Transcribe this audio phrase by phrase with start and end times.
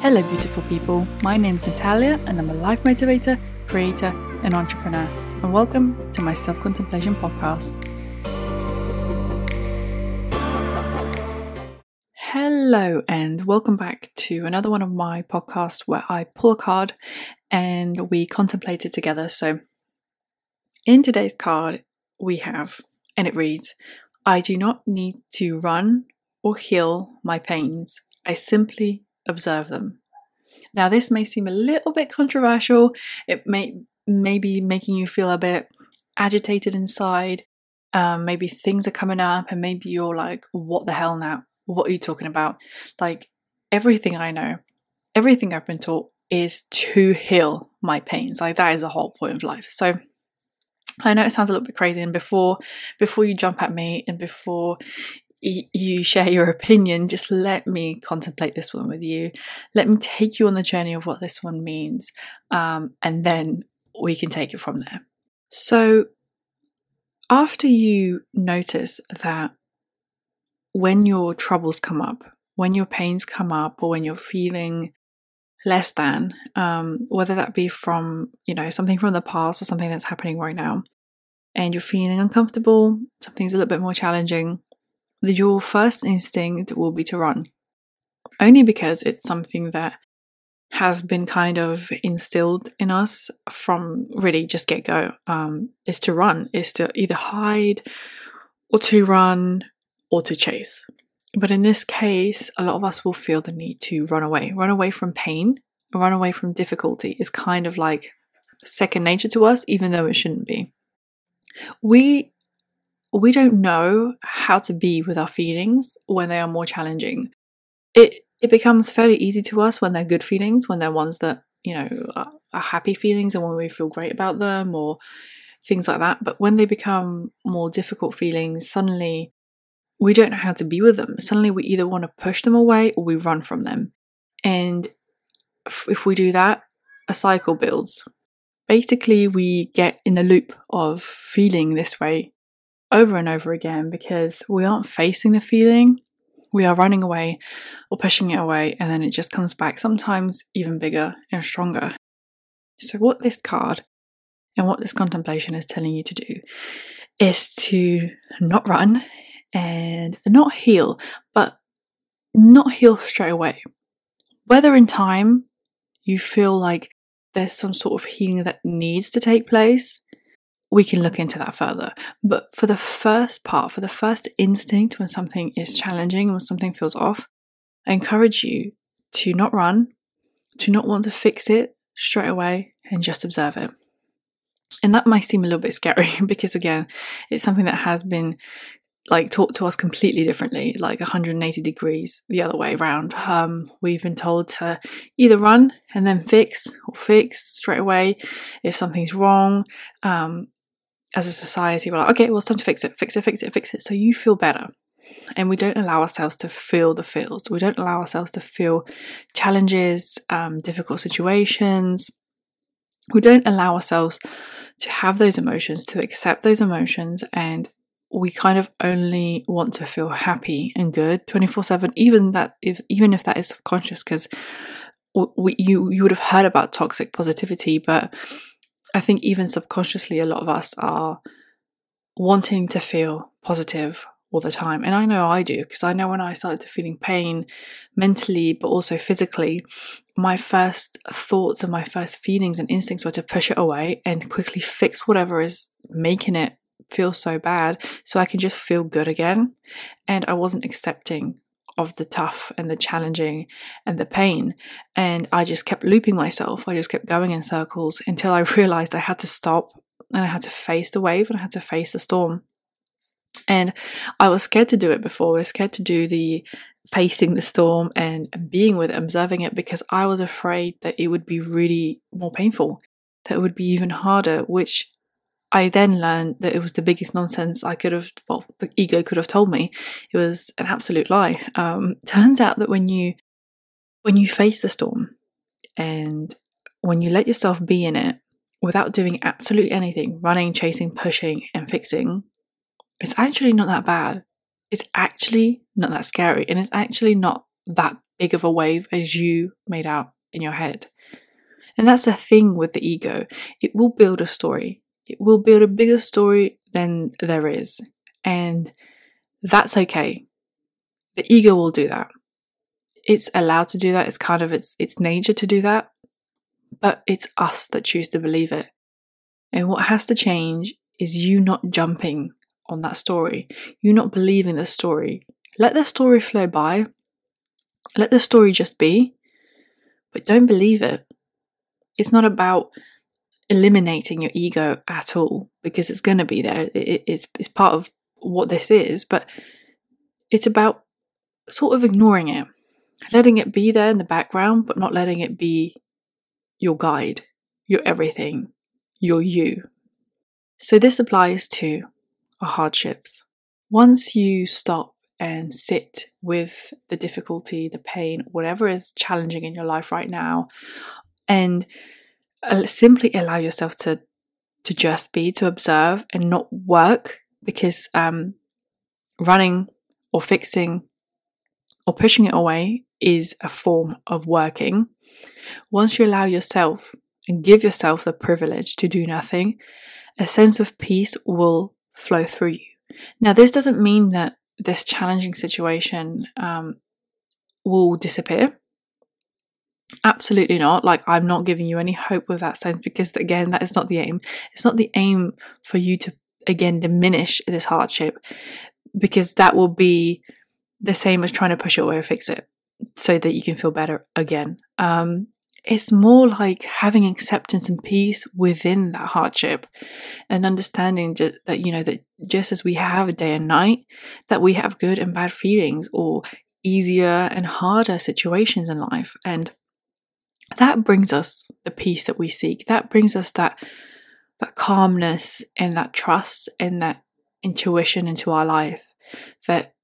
[0.00, 1.04] Hello, beautiful people.
[1.24, 4.06] My name is Natalia, and I'm a life motivator, creator,
[4.44, 5.08] and entrepreneur.
[5.42, 7.84] And welcome to my self contemplation podcast.
[12.12, 16.94] Hello, and welcome back to another one of my podcasts where I pull a card
[17.50, 19.28] and we contemplate it together.
[19.28, 19.58] So,
[20.86, 21.82] in today's card,
[22.20, 22.80] we have,
[23.16, 23.74] and it reads
[24.24, 26.04] I do not need to run
[26.40, 30.00] or heal my pains, I simply observe them.
[30.74, 32.92] Now, this may seem a little bit controversial.
[33.26, 35.68] It may, may be making you feel a bit
[36.16, 37.44] agitated inside.
[37.92, 41.44] Um, maybe things are coming up, and maybe you're like, What the hell now?
[41.66, 42.56] What are you talking about?
[43.00, 43.28] Like,
[43.72, 44.56] everything I know,
[45.14, 48.40] everything I've been taught is to heal my pains.
[48.40, 49.66] Like, that is the whole point of life.
[49.70, 49.98] So,
[51.00, 52.58] I know it sounds a little bit crazy, and before
[52.98, 54.78] before you jump at me and before
[55.40, 59.30] you share your opinion, just let me contemplate this one with you.
[59.74, 62.12] Let me take you on the journey of what this one means,
[62.50, 63.62] um, and then
[64.00, 65.06] we can take it from there.
[65.48, 66.06] So,
[67.30, 69.52] after you notice that
[70.72, 72.24] when your troubles come up,
[72.56, 74.92] when your pains come up, or when you're feeling
[75.64, 79.88] less than, um, whether that be from you know something from the past or something
[79.88, 80.82] that's happening right now,
[81.54, 84.60] and you're feeling uncomfortable, something's a little bit more challenging
[85.22, 87.46] your first instinct will be to run.
[88.40, 89.98] Only because it's something that
[90.70, 96.12] has been kind of instilled in us from really just get go um, is to
[96.12, 97.82] run, is to either hide
[98.70, 99.64] or to run
[100.10, 100.84] or to chase.
[101.38, 104.52] But in this case, a lot of us will feel the need to run away,
[104.54, 105.56] run away from pain,
[105.94, 108.12] run away from difficulty is kind of like
[108.64, 110.72] second nature to us, even though it shouldn't be.
[111.82, 112.32] We
[113.12, 117.30] we don't know how to be with our feelings when they are more challenging.
[117.94, 121.42] It it becomes fairly easy to us when they're good feelings, when they're ones that
[121.64, 124.98] you know are, are happy feelings, and when we feel great about them, or
[125.66, 126.22] things like that.
[126.22, 129.32] But when they become more difficult feelings, suddenly
[130.00, 131.16] we don't know how to be with them.
[131.20, 133.92] Suddenly we either want to push them away or we run from them.
[134.44, 134.86] And
[135.66, 136.62] if we do that,
[137.08, 138.04] a cycle builds.
[138.68, 142.32] Basically, we get in a loop of feeling this way
[142.90, 146.00] over and over again because we aren't facing the feeling.
[146.52, 147.38] We are running away
[147.90, 151.94] or pushing it away, and then it just comes back, sometimes even bigger and stronger.
[152.80, 153.84] So, what this card
[154.56, 156.34] and what this contemplation is telling you to do
[157.18, 158.08] is to
[158.40, 159.02] not run
[159.52, 160.98] and not heal,
[161.34, 161.58] but
[162.34, 163.62] not heal straight away.
[164.44, 165.44] Whether in time
[166.02, 166.90] you feel like
[167.34, 170.00] there's some sort of healing that needs to take place,
[170.70, 171.92] we can look into that further.
[172.22, 176.74] But for the first part, for the first instinct when something is challenging, when something
[176.74, 177.26] feels off,
[177.86, 178.72] I encourage you
[179.14, 179.88] to not run,
[180.58, 183.70] to not want to fix it straight away, and just observe it.
[184.82, 186.86] And that might seem a little bit scary because, again,
[187.30, 188.36] it's something that has been
[189.10, 193.14] like taught to us completely differently, like 180 degrees the other way around.
[193.14, 194.78] Um, we've been told to
[195.16, 198.18] either run and then fix, or fix straight away
[198.62, 199.64] if something's wrong.
[200.02, 200.48] Um,
[201.14, 203.42] as a society, we're like, okay, well, it's time to fix it, fix it, fix
[203.42, 203.82] it, fix it.
[203.82, 204.68] So you feel better.
[205.36, 207.44] And we don't allow ourselves to feel the feels.
[207.50, 208.86] We don't allow ourselves to feel
[209.32, 212.10] challenges, um, difficult situations.
[213.14, 214.18] We don't allow ourselves
[214.80, 217.70] to have those emotions, to accept those emotions, and
[218.12, 223.12] we kind of only want to feel happy and good 24/7 even that if even
[223.12, 224.28] if that is subconscious because
[225.14, 228.14] you you would have heard about toxic positivity but
[228.94, 231.20] I think even subconsciously, a lot of us are
[232.16, 234.84] wanting to feel positive all the time.
[234.84, 237.46] And I know I do because I know when I started feeling pain
[237.96, 239.64] mentally, but also physically,
[240.16, 244.30] my first thoughts and my first feelings and instincts were to push it away and
[244.30, 246.56] quickly fix whatever is making it
[246.90, 249.54] feel so bad so I can just feel good again.
[250.06, 251.36] And I wasn't accepting
[251.78, 253.46] of the tough and the challenging
[253.86, 254.54] and the pain.
[254.96, 256.66] And I just kept looping myself.
[256.68, 259.70] I just kept going in circles until I realized I had to stop
[260.12, 262.42] and I had to face the wave and I had to face the storm.
[263.46, 263.72] And
[264.18, 265.36] I was scared to do it before.
[265.36, 266.44] I was scared to do the
[266.92, 271.08] facing the storm and being with it, observing it, because I was afraid that it
[271.08, 272.80] would be really more painful,
[273.26, 274.90] that it would be even harder, which
[275.50, 279.02] I then learned that it was the biggest nonsense I could have, well, the ego
[279.02, 279.70] could have told me.
[280.12, 281.40] It was an absolute lie.
[281.54, 283.14] Um, turns out that when you,
[284.02, 285.16] when you face the storm
[285.76, 286.34] and
[286.80, 288.20] when you let yourself be in it
[288.60, 292.24] without doing absolutely anything, running, chasing, pushing, and fixing,
[293.00, 294.24] it's actually not that bad.
[294.70, 296.46] It's actually not that scary.
[296.48, 300.52] And it's actually not that big of a wave as you made out in your
[300.52, 300.88] head.
[301.78, 303.24] And that's the thing with the ego.
[303.62, 304.82] It will build a story.
[305.08, 307.80] It will build a bigger story than there is.
[308.24, 308.70] And
[309.42, 310.26] that's okay.
[311.16, 312.08] The ego will do that.
[313.04, 314.06] It's allowed to do that.
[314.06, 315.90] It's kind of its its nature to do that.
[316.80, 318.66] But it's us that choose to believe it.
[319.52, 322.32] And what has to change is you not jumping
[322.66, 323.48] on that story.
[323.80, 325.26] You not believing the story.
[325.58, 326.86] Let the story flow by.
[327.96, 329.14] Let the story just be.
[330.12, 331.06] But don't believe it.
[331.96, 332.70] It's not about
[333.48, 336.68] eliminating your ego at all because it's going to be there.
[336.74, 339.26] It, it's, it's part of what this is, but
[340.30, 340.84] it's about
[341.48, 342.46] sort of ignoring it,
[343.12, 345.76] letting it be there in the background, but not letting it be
[346.58, 347.22] your guide,
[347.66, 348.52] your everything,
[349.00, 349.68] your you.
[350.58, 351.84] So this applies to
[352.40, 353.24] our hardships.
[353.70, 359.64] Once you stop and sit with the difficulty, the pain, whatever is challenging in your
[359.64, 360.48] life right now,
[361.26, 361.66] and
[362.64, 364.00] simply allow yourself to
[364.64, 368.34] to just be, to observe, and not work because um,
[369.20, 369.68] running
[370.12, 370.82] or fixing
[371.86, 374.88] or pushing it away is a form of working.
[375.70, 376.94] Once you allow yourself
[377.26, 379.58] and give yourself the privilege to do nothing,
[380.18, 382.66] a sense of peace will flow through you.
[383.20, 386.76] Now, this doesn't mean that this challenging situation um,
[387.64, 388.58] will disappear.
[390.04, 390.84] Absolutely not.
[390.84, 393.88] Like, I'm not giving you any hope with that sense because, again, that is not
[393.88, 394.20] the aim.
[394.52, 395.32] It's not the aim
[395.62, 396.12] for you to,
[396.46, 398.18] again, diminish this hardship
[398.96, 400.22] because that will be
[400.80, 402.48] the same as trying to push it away or fix it
[402.96, 404.58] so that you can feel better again.
[404.76, 405.28] Um,
[405.64, 409.66] it's more like having acceptance and peace within that hardship
[410.30, 411.14] and understanding
[411.46, 413.80] that you know that just as we have a day and night
[414.28, 416.22] that we have good and bad feelings or
[416.64, 419.52] easier and harder situations in life and
[420.56, 423.58] that brings us the peace that we seek that brings us that
[424.40, 427.02] that calmness and that trust and that
[427.42, 428.84] intuition into our life
[429.46, 429.74] that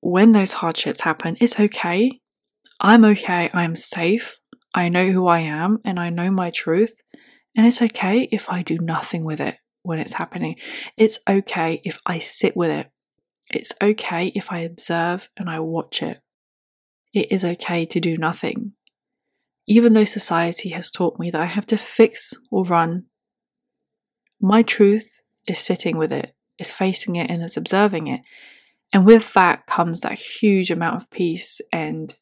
[0.00, 2.20] when those hardships happen it's okay
[2.80, 4.38] i'm okay i'm safe
[4.76, 7.00] I know who I am and I know my truth.
[7.56, 10.56] And it's okay if I do nothing with it when it's happening.
[10.98, 12.90] It's okay if I sit with it.
[13.50, 16.18] It's okay if I observe and I watch it.
[17.14, 18.72] It is okay to do nothing.
[19.66, 23.06] Even though society has taught me that I have to fix or run,
[24.40, 28.20] my truth is sitting with it, is facing it, and is observing it.
[28.92, 32.14] And with that comes that huge amount of peace and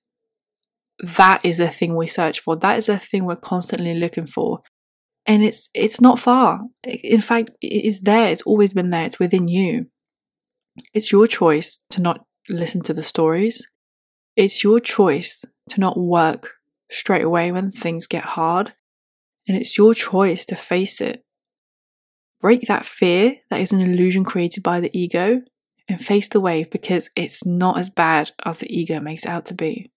[1.03, 2.57] that is a thing we search for.
[2.57, 4.61] That is a thing we're constantly looking for.
[5.27, 6.61] And it's it's not far.
[6.85, 8.29] In fact, it is there.
[8.29, 9.05] It's always been there.
[9.05, 9.87] It's within you.
[10.93, 13.67] It's your choice to not listen to the stories.
[14.37, 16.53] It's your choice to not work
[16.95, 18.73] straight away when things get hard.
[19.47, 21.25] And it's your choice to face it.
[22.41, 25.43] Break that fear that is an illusion created by the ego
[25.89, 29.55] and face the wave because it's not as bad as the ego makes out to
[29.55, 29.91] be.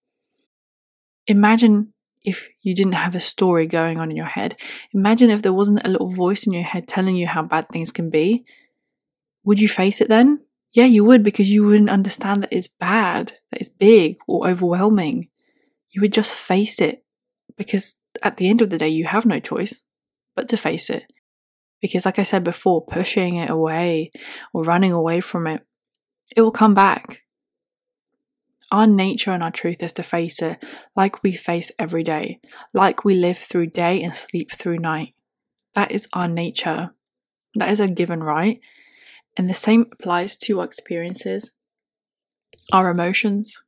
[1.28, 4.60] Imagine if you didn't have a story going on in your head.
[4.94, 7.92] Imagine if there wasn't a little voice in your head telling you how bad things
[7.92, 8.46] can be.
[9.46, 10.42] Would you face it then?
[10.74, 15.30] Yeah, you would because you wouldn't understand that it's bad, that it's big or overwhelming.
[15.98, 17.04] You would just face it
[17.58, 19.82] because at the end of the day, you have no choice
[20.36, 21.12] but to face it.
[21.82, 24.12] Because, like I said before, pushing it away
[24.54, 25.66] or running away from it,
[26.36, 27.24] it will come back.
[28.72, 30.64] Our nature and our truth is to face it
[30.96, 32.42] like we face every day,
[32.76, 35.16] like we live through day and sleep through night.
[35.74, 36.92] That is our nature.
[37.56, 38.60] That is a given right.
[39.36, 41.56] And the same applies to our experiences,
[42.72, 43.64] our emotions.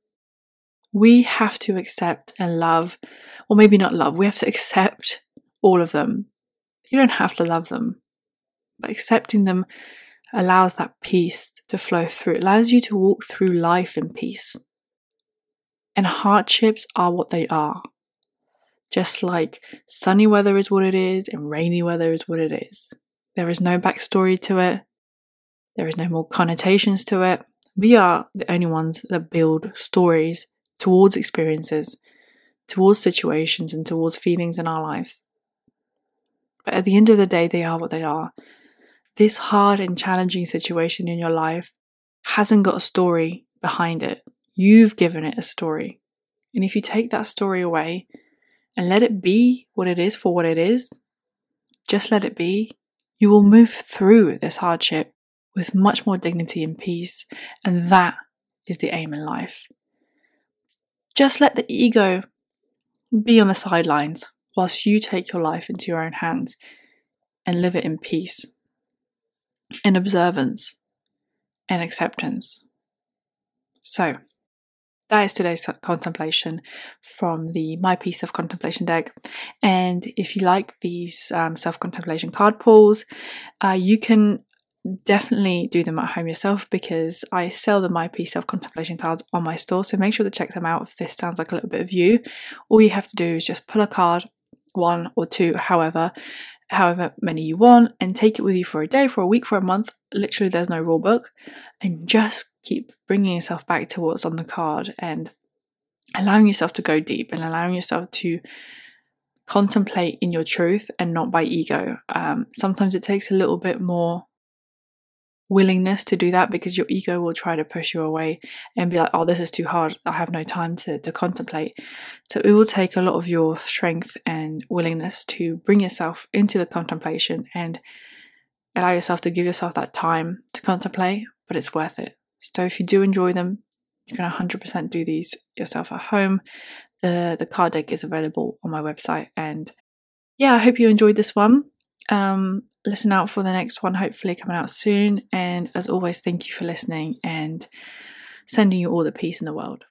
[0.92, 2.98] We have to accept and love,
[3.50, 5.24] or maybe not love, we have to accept
[5.62, 6.26] all of them.
[6.90, 8.02] You don't have to love them,
[8.80, 9.66] but accepting them
[10.34, 12.36] allows that peace to flow through.
[12.36, 14.56] It allows you to walk through life in peace.
[15.96, 17.82] And hardships are what they are.
[18.92, 22.94] Just like sunny weather is what it is and rainy weather is what it is.
[23.36, 24.82] There is no backstory to it,
[25.76, 27.44] there is no more connotations to it.
[27.76, 30.48] We are the only ones that build stories
[30.80, 31.98] towards experiences,
[32.68, 35.26] towards situations, and towards feelings in our lives.
[36.66, 38.34] But at the end of the day, they are what they are.
[39.16, 41.74] This hard and challenging situation in your life
[42.24, 44.22] hasn't got a story behind it.
[44.54, 46.00] You've given it a story.
[46.54, 48.08] And if you take that story away
[48.76, 50.92] and let it be what it is for what it is,
[51.88, 52.78] just let it be,
[53.18, 55.14] you will move through this hardship
[55.56, 57.26] with much more dignity and peace.
[57.66, 58.16] And that
[58.66, 59.68] is the aim in life.
[61.20, 62.24] Just let the ego
[63.12, 66.56] be on the sidelines whilst you take your life into your own hands
[67.46, 68.46] and live it in peace,
[69.84, 70.78] in observance,
[71.68, 72.66] and acceptance.
[73.82, 74.16] So,
[75.10, 76.62] that is today's contemplation
[77.02, 79.14] from the My Peace of Contemplation deck.
[79.62, 83.04] And if you like these um, self contemplation card pulls,
[83.62, 84.46] uh, you can
[85.04, 89.24] definitely do them at home yourself because I sell the My Peace Self Contemplation cards
[89.34, 89.84] on my store.
[89.84, 91.92] So make sure to check them out if this sounds like a little bit of
[91.92, 92.20] you.
[92.70, 94.30] All you have to do is just pull a card,
[94.74, 96.12] one or two, however,
[96.70, 99.46] however many you want, and take it with you for a day, for a week,
[99.46, 99.94] for a month.
[100.14, 101.32] Literally, there's no rule book.
[101.82, 105.32] And just keep bringing yourself back to what's on the card and
[106.16, 108.40] allowing yourself to go deep and allowing yourself to
[109.46, 111.98] contemplate in your truth and not by ego.
[112.08, 114.26] Um, sometimes it takes a little bit more
[115.50, 118.40] willingness to do that because your ego will try to push you away
[118.78, 119.98] and be like, oh, this is too hard.
[120.06, 121.74] I have no time to, to contemplate.
[122.30, 126.60] So it will take a lot of your strength and willingness to bring yourself into
[126.60, 127.80] the contemplation and
[128.76, 132.16] allow yourself to give yourself that time to contemplate, but it's worth it.
[132.40, 133.64] So if you do enjoy them,
[134.06, 136.42] you can 100% do these yourself at home.
[137.02, 139.30] The, the card deck is available on my website.
[139.36, 139.72] And
[140.38, 141.64] yeah, I hope you enjoyed this one.
[142.10, 145.22] Um, listen out for the next one, hopefully coming out soon.
[145.32, 147.68] And as always, thank you for listening and
[148.48, 149.86] sending you all the peace in the world.